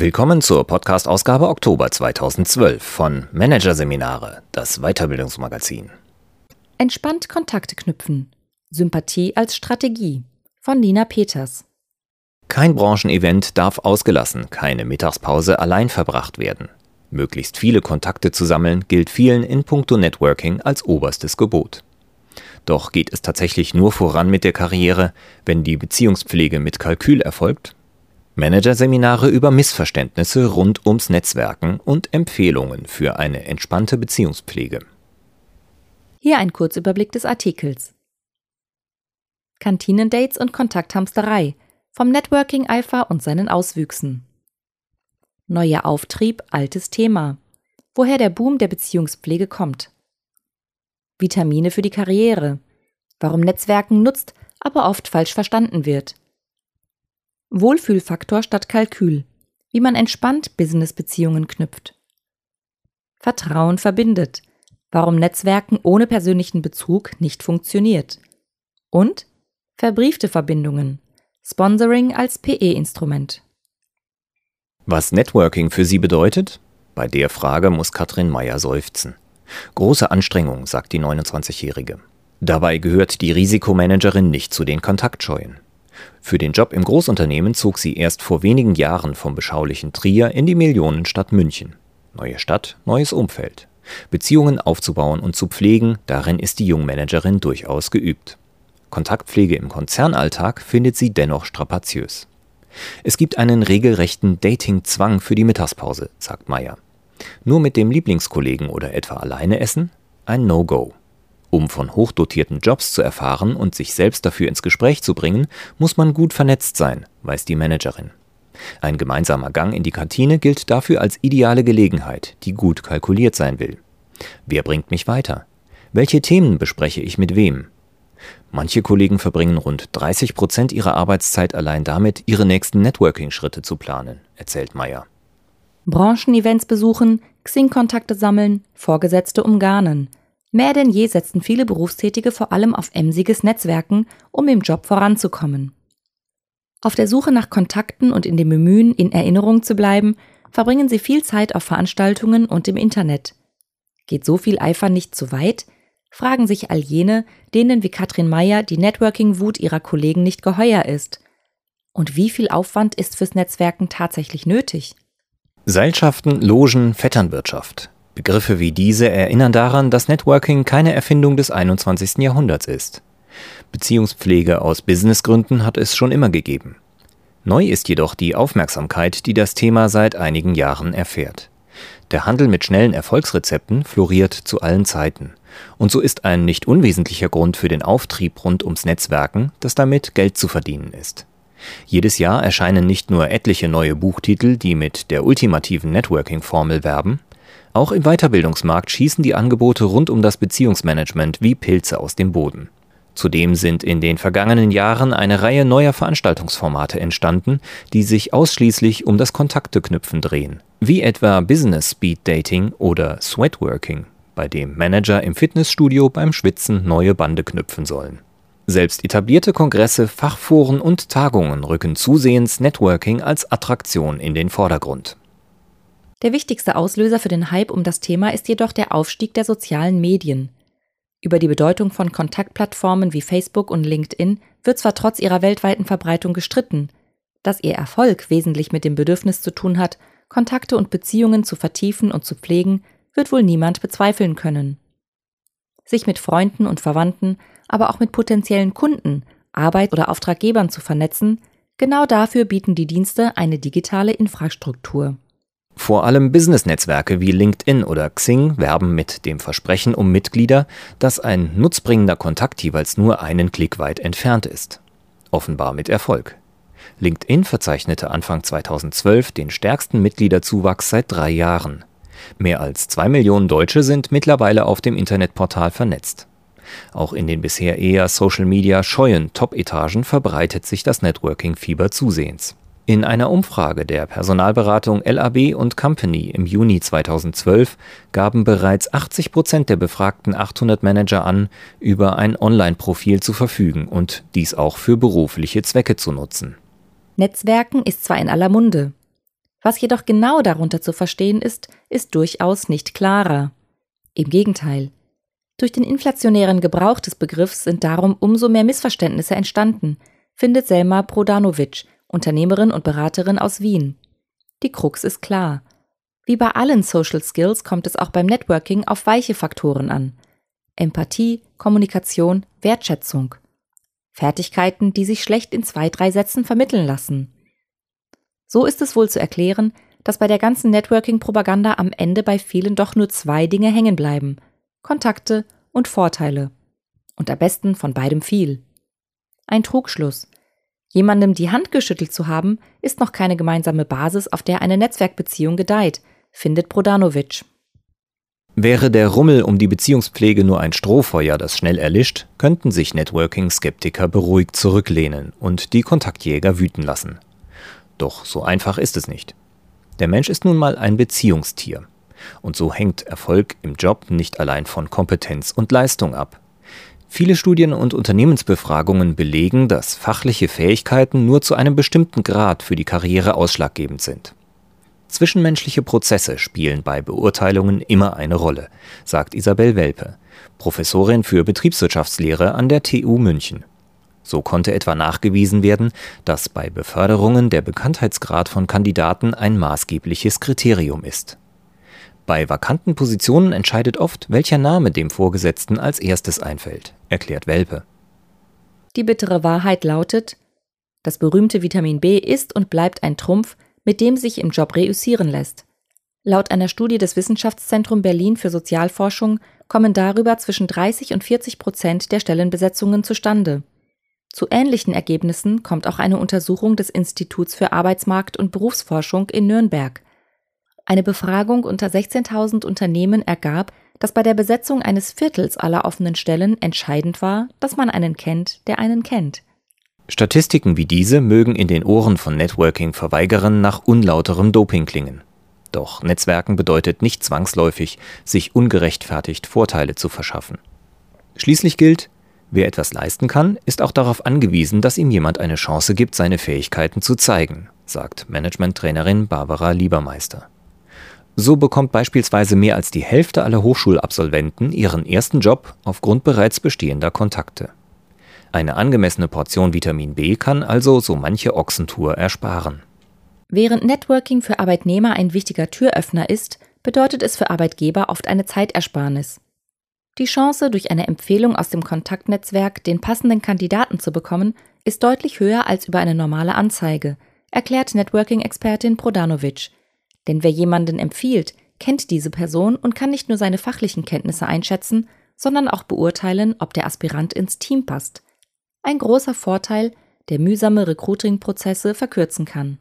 [0.00, 5.90] Willkommen zur Podcast-Ausgabe Oktober 2012 von Managerseminare, das Weiterbildungsmagazin.
[6.78, 8.32] Entspannt Kontakte knüpfen.
[8.70, 10.22] Sympathie als Strategie
[10.62, 11.66] von Nina Peters.
[12.48, 16.70] Kein Branchenevent darf ausgelassen, keine Mittagspause allein verbracht werden.
[17.10, 21.84] Möglichst viele Kontakte zu sammeln gilt vielen in puncto Networking als oberstes Gebot.
[22.64, 25.12] Doch geht es tatsächlich nur voran mit der Karriere,
[25.44, 27.74] wenn die Beziehungspflege mit Kalkül erfolgt?
[28.36, 34.80] Managerseminare über Missverständnisse rund ums Netzwerken und Empfehlungen für eine entspannte Beziehungspflege.
[36.20, 37.94] Hier ein Kurzüberblick des Artikels.
[39.58, 41.56] Kantinendates und Kontakthamsterei
[41.90, 44.24] vom Networking-Eifer und seinen Auswüchsen.
[45.48, 47.36] Neuer Auftrieb, altes Thema.
[47.94, 49.90] Woher der Boom der Beziehungspflege kommt.
[51.18, 52.60] Vitamine für die Karriere.
[53.18, 56.14] Warum Netzwerken nutzt, aber oft falsch verstanden wird.
[57.50, 59.24] Wohlfühlfaktor statt Kalkül.
[59.72, 61.94] Wie man entspannt Business-Beziehungen knüpft.
[63.18, 64.42] Vertrauen verbindet.
[64.90, 68.18] Warum Netzwerken ohne persönlichen Bezug nicht funktioniert.
[68.90, 69.26] Und
[69.76, 71.00] verbriefte Verbindungen.
[71.44, 73.42] Sponsoring als PE-Instrument.
[74.86, 76.60] Was Networking für Sie bedeutet?
[76.94, 79.14] Bei der Frage muss Katrin Meyer seufzen.
[79.74, 81.98] Große Anstrengung, sagt die 29-Jährige.
[82.40, 85.58] Dabei gehört die Risikomanagerin nicht zu den Kontaktscheuen.
[86.20, 90.46] Für den Job im Großunternehmen zog sie erst vor wenigen Jahren vom beschaulichen Trier in
[90.46, 91.76] die Millionenstadt München.
[92.14, 93.68] Neue Stadt, neues Umfeld.
[94.10, 98.38] Beziehungen aufzubauen und zu pflegen, darin ist die Jungmanagerin durchaus geübt.
[98.90, 102.26] Kontaktpflege im Konzernalltag findet sie dennoch strapaziös.
[103.02, 106.76] Es gibt einen regelrechten Dating-Zwang für die Mittagspause, sagt Meyer.
[107.44, 109.90] Nur mit dem Lieblingskollegen oder etwa alleine essen?
[110.26, 110.94] Ein No-Go.
[111.50, 115.48] Um von hochdotierten Jobs zu erfahren und sich selbst dafür ins Gespräch zu bringen,
[115.78, 118.10] muss man gut vernetzt sein, weiß die Managerin.
[118.80, 123.58] Ein gemeinsamer Gang in die Kantine gilt dafür als ideale Gelegenheit, die gut kalkuliert sein
[123.58, 123.78] will.
[124.46, 125.46] Wer bringt mich weiter?
[125.92, 127.66] Welche Themen bespreche ich mit wem?
[128.52, 134.20] Manche Kollegen verbringen rund 30 Prozent ihrer Arbeitszeit allein damit, ihre nächsten Networking-Schritte zu planen,
[134.36, 135.06] erzählt Meyer.
[135.86, 140.08] Branchenevents besuchen, Xing-Kontakte sammeln, Vorgesetzte umgarnen,
[140.52, 145.72] Mehr denn je setzten viele Berufstätige vor allem auf emsiges Netzwerken, um im Job voranzukommen.
[146.80, 150.16] Auf der Suche nach Kontakten und in dem Bemühen, in Erinnerung zu bleiben,
[150.50, 153.34] verbringen sie viel Zeit auf Veranstaltungen und im Internet.
[154.06, 155.66] Geht so viel Eifer nicht zu weit?
[156.10, 157.24] Fragen sich all jene,
[157.54, 161.20] denen wie Katrin Meyer die Networking-Wut ihrer Kollegen nicht geheuer ist.
[161.92, 164.96] Und wie viel Aufwand ist fürs Netzwerken tatsächlich nötig?
[165.66, 167.90] Seilschaften, Logen, Vetternwirtschaft.
[168.14, 172.18] Begriffe wie diese erinnern daran, dass Networking keine Erfindung des 21.
[172.18, 173.02] Jahrhunderts ist.
[173.72, 176.76] Beziehungspflege aus Businessgründen hat es schon immer gegeben.
[177.44, 181.48] Neu ist jedoch die Aufmerksamkeit, die das Thema seit einigen Jahren erfährt.
[182.10, 185.34] Der Handel mit schnellen Erfolgsrezepten floriert zu allen Zeiten.
[185.78, 190.14] Und so ist ein nicht unwesentlicher Grund für den Auftrieb rund ums Netzwerken, dass damit
[190.14, 191.26] Geld zu verdienen ist.
[191.86, 197.20] Jedes Jahr erscheinen nicht nur etliche neue Buchtitel, die mit der ultimativen Networking-Formel werben,
[197.72, 202.68] auch im Weiterbildungsmarkt schießen die Angebote rund um das Beziehungsmanagement wie Pilze aus dem Boden.
[203.14, 207.60] Zudem sind in den vergangenen Jahren eine Reihe neuer Veranstaltungsformate entstanden,
[207.92, 214.48] die sich ausschließlich um das Kontakteknüpfen drehen, wie etwa Business Speed Dating oder Sweatworking, bei
[214.48, 218.20] dem Manager im Fitnessstudio beim Schwitzen neue Bande knüpfen sollen.
[218.66, 225.16] Selbst etablierte Kongresse, Fachforen und Tagungen rücken zusehends Networking als Attraktion in den Vordergrund.
[226.22, 230.00] Der wichtigste Auslöser für den Hype um das Thema ist jedoch der Aufstieg der sozialen
[230.00, 230.50] Medien.
[231.22, 236.34] Über die Bedeutung von Kontaktplattformen wie Facebook und LinkedIn wird zwar trotz ihrer weltweiten Verbreitung
[236.34, 236.88] gestritten,
[237.42, 239.98] dass ihr Erfolg wesentlich mit dem Bedürfnis zu tun hat,
[240.28, 244.78] Kontakte und Beziehungen zu vertiefen und zu pflegen, wird wohl niemand bezweifeln können.
[245.84, 251.40] Sich mit Freunden und Verwandten, aber auch mit potenziellen Kunden, Arbeit oder Auftraggebern zu vernetzen,
[251.78, 255.16] genau dafür bieten die Dienste eine digitale Infrastruktur.
[255.80, 260.66] Vor allem Business-Netzwerke wie LinkedIn oder Xing werben mit dem Versprechen um Mitglieder,
[260.98, 264.82] dass ein nutzbringender Kontakt jeweils nur einen Klick weit entfernt ist.
[265.30, 266.36] Offenbar mit Erfolg.
[266.98, 271.86] LinkedIn verzeichnete Anfang 2012 den stärksten Mitgliederzuwachs seit drei Jahren.
[272.36, 276.28] Mehr als zwei Millionen Deutsche sind mittlerweile auf dem Internetportal vernetzt.
[276.92, 282.54] Auch in den bisher eher Social-Media scheuen Top-Etagen verbreitet sich das Networking-Fieber zusehends.
[282.90, 287.78] In einer Umfrage der Personalberatung LAB und Company im Juni 2012
[288.10, 294.24] gaben bereits 80 Prozent der befragten 800 Manager an, über ein Online-Profil zu verfügen und
[294.34, 296.56] dies auch für berufliche Zwecke zu nutzen.
[297.14, 298.90] Netzwerken ist zwar in aller Munde.
[299.62, 303.52] Was jedoch genau darunter zu verstehen ist, ist durchaus nicht klarer.
[304.14, 304.90] Im Gegenteil.
[305.58, 309.96] Durch den inflationären Gebrauch des Begriffs sind darum umso mehr Missverständnisse entstanden,
[310.34, 313.96] findet Selma Prodanovic, Unternehmerin und Beraterin aus Wien.
[314.62, 315.62] Die Krux ist klar.
[316.26, 320.12] Wie bei allen Social Skills kommt es auch beim Networking auf weiche Faktoren an.
[320.76, 323.34] Empathie, Kommunikation, Wertschätzung.
[324.12, 327.32] Fertigkeiten, die sich schlecht in zwei, drei Sätzen vermitteln lassen.
[328.46, 329.72] So ist es wohl zu erklären,
[330.02, 334.36] dass bei der ganzen Networking-Propaganda am Ende bei vielen doch nur zwei Dinge hängen bleiben.
[334.82, 336.50] Kontakte und Vorteile.
[337.16, 338.62] Und am besten von beidem viel.
[339.46, 340.26] Ein Trugschluss.
[340.92, 345.56] Jemandem die Hand geschüttelt zu haben, ist noch keine gemeinsame Basis, auf der eine Netzwerkbeziehung
[345.56, 346.00] gedeiht,
[346.32, 347.44] findet Brodanovic.
[348.56, 354.08] Wäre der Rummel um die Beziehungspflege nur ein Strohfeuer, das schnell erlischt, könnten sich Networking-Skeptiker
[354.08, 357.20] beruhigt zurücklehnen und die Kontaktjäger wüten lassen.
[357.96, 359.36] Doch so einfach ist es nicht.
[360.00, 361.86] Der Mensch ist nun mal ein Beziehungstier.
[362.42, 366.39] Und so hängt Erfolg im Job nicht allein von Kompetenz und Leistung ab.
[367.12, 372.84] Viele Studien und Unternehmensbefragungen belegen, dass fachliche Fähigkeiten nur zu einem bestimmten Grad für die
[372.84, 374.32] Karriere ausschlaggebend sind.
[375.08, 378.68] Zwischenmenschliche Prozesse spielen bei Beurteilungen immer eine Rolle,
[379.04, 380.18] sagt Isabel Welpe,
[380.58, 383.64] Professorin für Betriebswirtschaftslehre an der TU München.
[384.22, 385.90] So konnte etwa nachgewiesen werden,
[386.24, 391.39] dass bei Beförderungen der Bekanntheitsgrad von Kandidaten ein maßgebliches Kriterium ist.
[392.26, 397.84] Bei vakanten Positionen entscheidet oft, welcher Name dem Vorgesetzten als erstes einfällt, erklärt Welpe.
[398.96, 400.36] Die bittere Wahrheit lautet,
[401.02, 405.28] das berühmte Vitamin B ist und bleibt ein Trumpf, mit dem sich im Job reüssieren
[405.28, 405.64] lässt.
[406.22, 412.12] Laut einer Studie des Wissenschaftszentrum Berlin für Sozialforschung kommen darüber zwischen 30 und 40 Prozent
[412.12, 413.62] der Stellenbesetzungen zustande.
[414.32, 420.02] Zu ähnlichen Ergebnissen kommt auch eine Untersuchung des Instituts für Arbeitsmarkt und Berufsforschung in Nürnberg.
[420.90, 426.60] Eine Befragung unter 16.000 Unternehmen ergab, dass bei der Besetzung eines Viertels aller offenen Stellen
[426.60, 429.44] entscheidend war, dass man einen kennt, der einen kennt.
[430.08, 435.22] Statistiken wie diese mögen in den Ohren von Networking-Verweigerern nach unlauterem Doping klingen.
[435.70, 440.58] Doch Netzwerken bedeutet nicht zwangsläufig, sich ungerechtfertigt Vorteile zu verschaffen.
[441.36, 442.10] Schließlich gilt,
[442.50, 446.38] wer etwas leisten kann, ist auch darauf angewiesen, dass ihm jemand eine Chance gibt, seine
[446.38, 450.49] Fähigkeiten zu zeigen, sagt Managementtrainerin Barbara Liebermeister.
[451.40, 457.10] So bekommt beispielsweise mehr als die Hälfte aller Hochschulabsolventen ihren ersten Job aufgrund bereits bestehender
[457.10, 457.70] Kontakte.
[458.52, 462.82] Eine angemessene Portion Vitamin B kann also so manche Ochsentour ersparen.
[463.48, 469.40] Während Networking für Arbeitnehmer ein wichtiger Türöffner ist, bedeutet es für Arbeitgeber oft eine Zeitersparnis.
[470.18, 474.52] Die Chance, durch eine Empfehlung aus dem Kontaktnetzwerk den passenden Kandidaten zu bekommen,
[474.84, 477.16] ist deutlich höher als über eine normale Anzeige,
[477.50, 479.70] erklärt Networking-Expertin Prodanovic.
[480.28, 485.08] Denn wer jemanden empfiehlt, kennt diese Person und kann nicht nur seine fachlichen Kenntnisse einschätzen,
[485.36, 488.22] sondern auch beurteilen, ob der Aspirant ins Team passt.
[488.82, 489.92] Ein großer Vorteil,
[490.28, 492.78] der mühsame Recruiting-Prozesse verkürzen kann.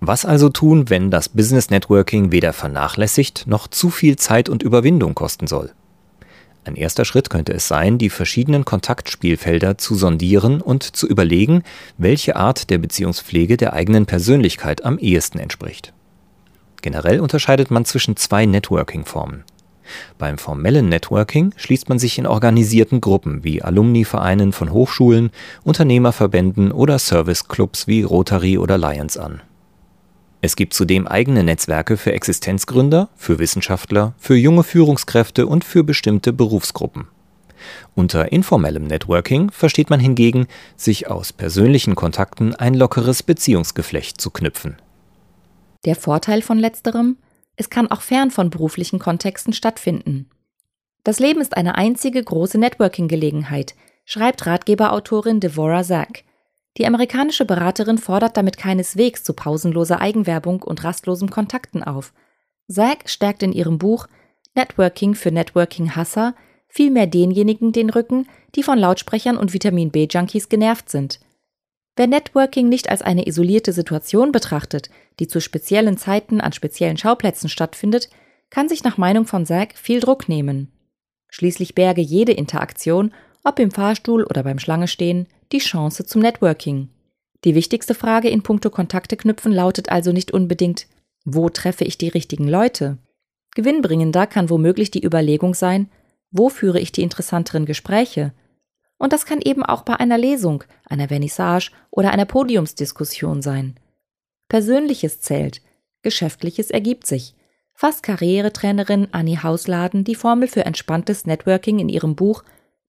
[0.00, 5.14] Was also tun, wenn das Business Networking weder vernachlässigt noch zu viel Zeit und Überwindung
[5.14, 5.72] kosten soll?
[6.64, 11.62] Ein erster Schritt könnte es sein, die verschiedenen Kontaktspielfelder zu sondieren und zu überlegen,
[11.98, 15.92] welche Art der Beziehungspflege der eigenen Persönlichkeit am ehesten entspricht.
[16.84, 19.44] Generell unterscheidet man zwischen zwei Networking-Formen.
[20.18, 25.30] Beim formellen Networking schließt man sich in organisierten Gruppen wie Alumni-Vereinen von Hochschulen,
[25.62, 29.40] Unternehmerverbänden oder Serviceclubs wie Rotary oder Lions an.
[30.42, 36.34] Es gibt zudem eigene Netzwerke für Existenzgründer, für Wissenschaftler, für junge Führungskräfte und für bestimmte
[36.34, 37.08] Berufsgruppen.
[37.94, 44.76] Unter informellem Networking versteht man hingegen, sich aus persönlichen Kontakten ein lockeres Beziehungsgeflecht zu knüpfen.
[45.84, 47.18] Der Vorteil von letzterem
[47.56, 50.28] es kann auch fern von beruflichen Kontexten stattfinden.
[51.04, 53.74] Das Leben ist eine einzige große Networking-Gelegenheit,
[54.04, 56.24] schreibt Ratgeberautorin Devorah Zack.
[56.76, 62.12] Die amerikanische Beraterin fordert damit keineswegs zu pausenloser Eigenwerbung und rastlosem Kontakten auf.
[62.68, 64.08] Zack stärkt in ihrem Buch
[64.54, 66.34] Networking für Networking-Hasser
[66.66, 68.26] vielmehr denjenigen den Rücken,
[68.56, 71.20] die von Lautsprechern und Vitamin B-Junkies genervt sind.
[71.96, 77.48] Wer Networking nicht als eine isolierte Situation betrachtet, die zu speziellen Zeiten an speziellen Schauplätzen
[77.48, 78.08] stattfindet,
[78.50, 80.72] kann sich nach Meinung von Zack viel Druck nehmen.
[81.28, 83.12] Schließlich berge jede Interaktion,
[83.44, 86.88] ob im Fahrstuhl oder beim Schlangestehen, die Chance zum Networking.
[87.44, 90.86] Die wichtigste Frage in puncto Kontakte knüpfen lautet also nicht unbedingt,
[91.24, 92.98] wo treffe ich die richtigen Leute?
[93.54, 95.90] Gewinnbringender kann womöglich die Überlegung sein,
[96.30, 98.32] wo führe ich die interessanteren Gespräche?
[99.04, 103.78] Und das kann eben auch bei einer Lesung, einer Vernissage oder einer Podiumsdiskussion sein.
[104.48, 105.60] Persönliches zählt.
[106.00, 107.34] Geschäftliches ergibt sich.
[107.74, 112.44] Fasst Karrieretrainerin Annie Hausladen die Formel für entspanntes Networking in ihrem Buch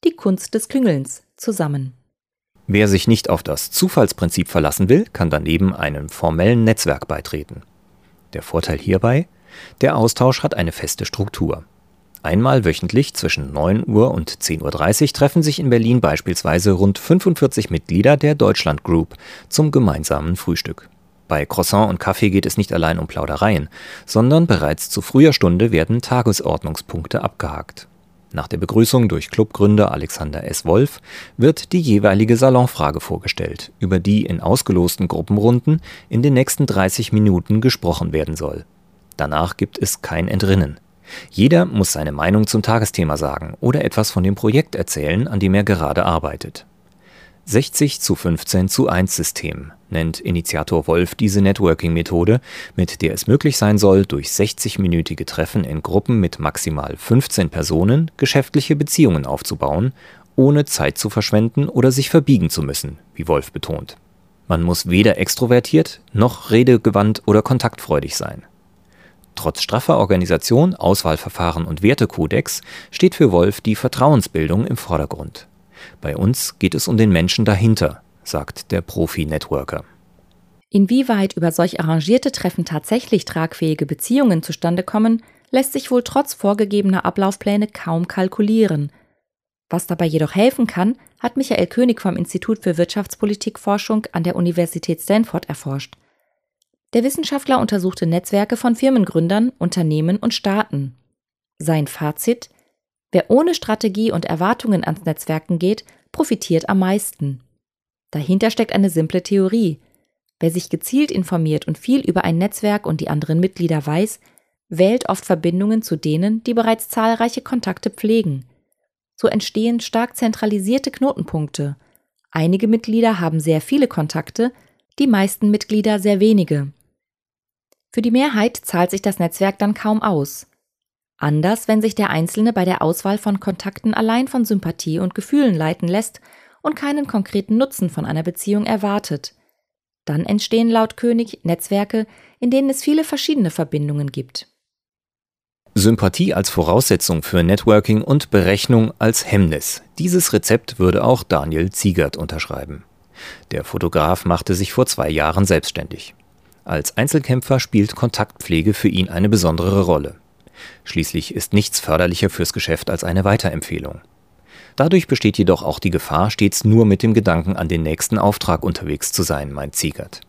[0.06, 1.92] Die Kunst des Klüngelns zusammen.
[2.66, 7.64] Wer sich nicht auf das Zufallsprinzip verlassen will, kann daneben einem formellen Netzwerk beitreten.
[8.32, 9.28] Der Vorteil hierbei,
[9.82, 11.66] der Austausch hat eine feste Struktur.
[12.26, 17.70] Einmal wöchentlich zwischen 9 Uhr und 10.30 Uhr treffen sich in Berlin beispielsweise rund 45
[17.70, 19.14] Mitglieder der Deutschland Group
[19.48, 20.90] zum gemeinsamen Frühstück.
[21.28, 23.70] Bei Croissant und Kaffee geht es nicht allein um Plaudereien,
[24.08, 27.88] sondern bereits zu früher Stunde werden Tagesordnungspunkte abgehakt.
[28.34, 30.66] Nach der Begrüßung durch Clubgründer Alexander S.
[30.66, 31.02] Wolf
[31.38, 35.80] wird die jeweilige Salonfrage vorgestellt, über die in ausgelosten Gruppenrunden
[36.10, 38.66] in den nächsten 30 Minuten gesprochen werden soll.
[39.16, 40.80] Danach gibt es kein Entrinnen.
[41.30, 45.54] Jeder muss seine Meinung zum Tagesthema sagen oder etwas von dem Projekt erzählen, an dem
[45.54, 46.66] er gerade arbeitet.
[47.48, 52.42] 60 zu 15 zu 1 System nennt Initiator Wolf diese Networking-Methode,
[52.76, 58.10] mit der es möglich sein soll, durch 60-minütige Treffen in Gruppen mit maximal 15 Personen
[58.18, 59.94] geschäftliche Beziehungen aufzubauen,
[60.36, 63.96] ohne Zeit zu verschwenden oder sich verbiegen zu müssen, wie Wolf betont.
[64.48, 68.44] Man muss weder extrovertiert noch redegewandt oder kontaktfreudig sein.
[69.36, 75.48] Trotz straffer Organisation, Auswahlverfahren und Wertekodex steht für Wolf die Vertrauensbildung im Vordergrund.
[76.02, 79.84] Bei uns geht es um den Menschen dahinter, sagt der Profi-Networker.
[80.70, 87.06] Inwieweit über solch arrangierte Treffen tatsächlich tragfähige Beziehungen zustande kommen, lässt sich wohl trotz vorgegebener
[87.06, 88.92] Ablaufpläne kaum kalkulieren.
[89.70, 95.02] Was dabei jedoch helfen kann, hat Michael König vom Institut für Wirtschaftspolitikforschung an der Universität
[95.02, 95.96] Stanford erforscht.
[96.94, 100.96] Der Wissenschaftler untersuchte Netzwerke von Firmengründern, Unternehmen und Staaten.
[101.60, 102.50] Sein Fazit
[103.12, 107.40] Wer ohne Strategie und Erwartungen ans Netzwerken geht, profitiert am meisten.
[108.12, 109.80] Dahinter steckt eine simple Theorie.
[110.40, 114.20] Wer sich gezielt informiert und viel über ein Netzwerk und die anderen Mitglieder weiß,
[114.68, 118.46] wählt oft Verbindungen zu denen, die bereits zahlreiche Kontakte pflegen.
[119.16, 121.78] So entstehen stark zentralisierte Knotenpunkte.
[122.32, 124.52] Einige Mitglieder haben sehr viele Kontakte,
[125.00, 126.72] die meisten Mitglieder sehr wenige.
[127.94, 130.48] Für die Mehrheit zahlt sich das Netzwerk dann kaum aus.
[131.18, 135.56] Anders, wenn sich der Einzelne bei der Auswahl von Kontakten allein von Sympathie und Gefühlen
[135.56, 136.20] leiten lässt
[136.62, 139.34] und keinen konkreten Nutzen von einer Beziehung erwartet.
[140.04, 142.06] Dann entstehen laut König Netzwerke,
[142.40, 144.48] in denen es viele verschiedene Verbindungen gibt.
[145.74, 149.84] Sympathie als Voraussetzung für Networking und Berechnung als Hemmnis.
[150.00, 152.84] Dieses Rezept würde auch Daniel Ziegert unterschreiben.
[153.52, 156.16] Der Fotograf machte sich vor zwei Jahren selbstständig.
[156.64, 160.16] Als Einzelkämpfer spielt Kontaktpflege für ihn eine besondere Rolle.
[160.84, 164.02] Schließlich ist nichts förderlicher fürs Geschäft als eine Weiterempfehlung.
[164.76, 168.64] Dadurch besteht jedoch auch die Gefahr, stets nur mit dem Gedanken an den nächsten Auftrag
[168.64, 170.22] unterwegs zu sein, meint Ziegert.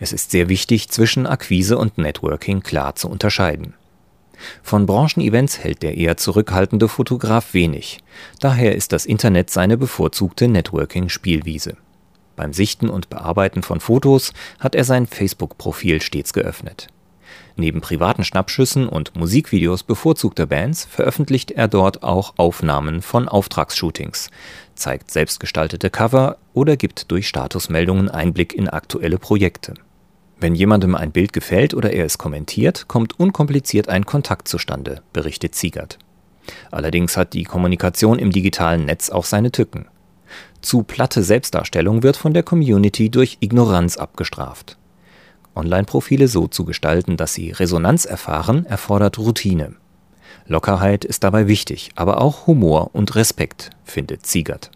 [0.00, 3.74] Es ist sehr wichtig, zwischen Akquise und Networking klar zu unterscheiden.
[4.62, 7.98] Von Branchenevents hält der eher zurückhaltende Fotograf wenig.
[8.40, 11.76] Daher ist das Internet seine bevorzugte Networking-Spielwiese.
[12.42, 16.88] Beim Sichten und Bearbeiten von Fotos hat er sein Facebook-Profil stets geöffnet.
[17.54, 24.32] Neben privaten Schnappschüssen und Musikvideos bevorzugter Bands veröffentlicht er dort auch Aufnahmen von Auftragsshootings,
[24.74, 29.74] zeigt selbstgestaltete Cover oder gibt durch Statusmeldungen Einblick in aktuelle Projekte.
[30.40, 35.54] Wenn jemandem ein Bild gefällt oder er es kommentiert, kommt unkompliziert ein Kontakt zustande, berichtet
[35.54, 35.96] Ziegert.
[36.72, 39.86] Allerdings hat die Kommunikation im digitalen Netz auch seine Tücken.
[40.60, 44.78] Zu platte Selbstdarstellung wird von der Community durch Ignoranz abgestraft.
[45.54, 49.76] Online-Profile so zu gestalten, dass sie Resonanz erfahren, erfordert Routine.
[50.46, 54.70] Lockerheit ist dabei wichtig, aber auch Humor und Respekt, findet Ziegert.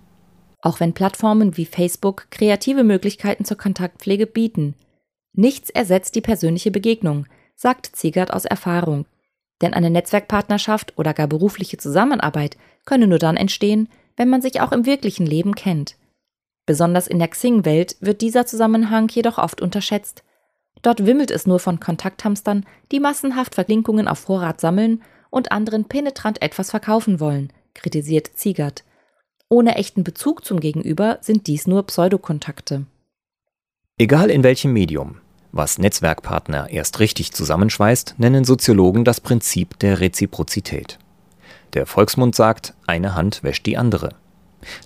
[0.61, 4.75] Auch wenn Plattformen wie Facebook kreative Möglichkeiten zur Kontaktpflege bieten,
[5.33, 9.07] nichts ersetzt die persönliche Begegnung, sagt Ziegert aus Erfahrung.
[9.63, 14.73] Denn eine Netzwerkpartnerschaft oder gar berufliche Zusammenarbeit könne nur dann entstehen, wenn man sich auch
[14.73, 15.97] im wirklichen Leben kennt.
[16.67, 20.25] Besonders in der Xing-Welt wird dieser Zusammenhang jedoch oft unterschätzt.
[20.83, 26.43] Dort wimmelt es nur von Kontakthamstern, die massenhaft Verlinkungen auf Vorrat sammeln und anderen penetrant
[26.43, 28.85] etwas verkaufen wollen, kritisiert Ziegert.
[29.49, 32.87] Ohne echten Bezug zum Gegenüber sind dies nur Pseudokontakte.
[33.97, 35.21] Egal in welchem Medium,
[35.53, 40.99] was Netzwerkpartner erst richtig zusammenschweißt, nennen Soziologen das Prinzip der Reziprozität.
[41.77, 44.15] Der Volksmund sagt, eine Hand wäscht die andere.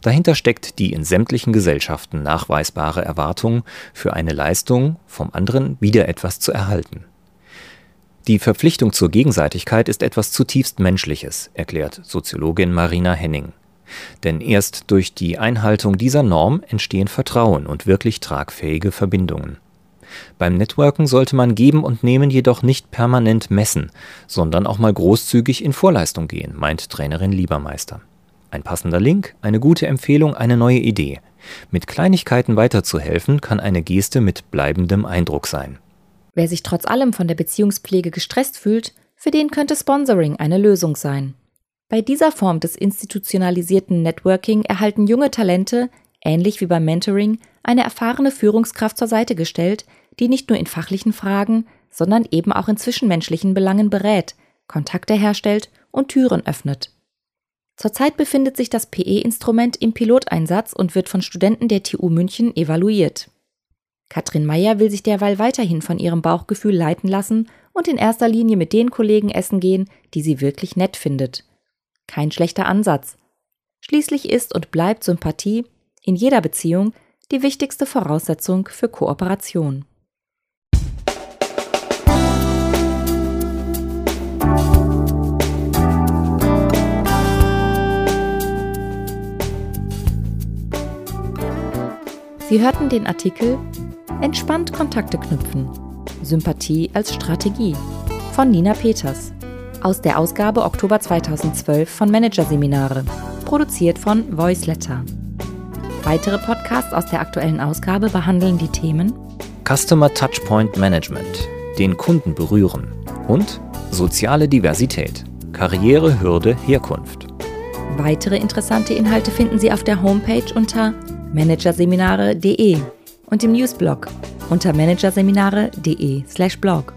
[0.02, 3.62] Dahinter steckt die in sämtlichen Gesellschaften nachweisbare Erwartung,
[3.94, 7.04] für eine Leistung vom anderen wieder etwas zu erhalten.
[8.26, 13.52] Die Verpflichtung zur Gegenseitigkeit ist etwas zutiefst Menschliches, erklärt Soziologin Marina Henning.
[14.25, 19.59] Denn erst durch die Einhaltung dieser Norm entstehen Vertrauen und wirklich tragfähige Verbindungen.
[20.38, 23.90] Beim Networken sollte man Geben und Nehmen jedoch nicht permanent messen,
[24.26, 28.00] sondern auch mal großzügig in Vorleistung gehen, meint Trainerin Liebermeister.
[28.50, 31.21] Ein passender Link, eine gute Empfehlung, eine neue Idee.
[31.71, 35.79] Mit Kleinigkeiten weiterzuhelfen, kann eine Geste mit bleibendem Eindruck sein.
[36.35, 40.97] Wer sich trotz allem von der Beziehungspflege gestresst fühlt, für den könnte Sponsoring eine Lösung
[40.97, 41.35] sein.
[41.88, 45.90] Bei dieser Form des institutionalisierten Networking erhalten junge Talente,
[46.24, 49.84] ähnlich wie beim Mentoring, eine erfahrene Führungskraft zur Seite gestellt,
[50.18, 54.34] die nicht nur in fachlichen Fragen, sondern eben auch in zwischenmenschlichen Belangen berät,
[54.66, 56.92] Kontakte herstellt und Türen öffnet.
[57.76, 63.30] Zurzeit befindet sich das PE-Instrument im Piloteinsatz und wird von Studenten der TU München evaluiert.
[64.10, 68.56] Katrin Meyer will sich derweil weiterhin von ihrem Bauchgefühl leiten lassen und in erster Linie
[68.56, 71.44] mit den Kollegen essen gehen, die sie wirklich nett findet.
[72.06, 73.16] Kein schlechter Ansatz.
[73.80, 75.64] Schließlich ist und bleibt Sympathie
[76.02, 76.92] in jeder Beziehung
[77.30, 79.85] die wichtigste Voraussetzung für Kooperation.
[92.49, 93.59] Sie hörten den Artikel
[94.21, 95.69] Entspannt Kontakte knüpfen.
[96.25, 97.76] Sympathie als Strategie
[98.33, 99.33] von Nina Peters
[99.83, 103.04] aus der Ausgabe Oktober 2012 von Managerseminare,
[103.45, 105.04] produziert von Voiceletter.
[106.02, 109.12] Weitere Podcasts aus der aktuellen Ausgabe behandeln die Themen
[109.69, 112.88] Customer Touchpoint Management, den Kunden berühren
[113.28, 117.28] und soziale Diversität, Karriere, Hürde, Herkunft.
[117.99, 120.95] Weitere interessante Inhalte finden Sie auf der Homepage unter
[121.35, 122.78] managerseminare.de
[123.26, 124.07] und im Newsblog
[124.49, 126.95] unter managerseminare.de/blog.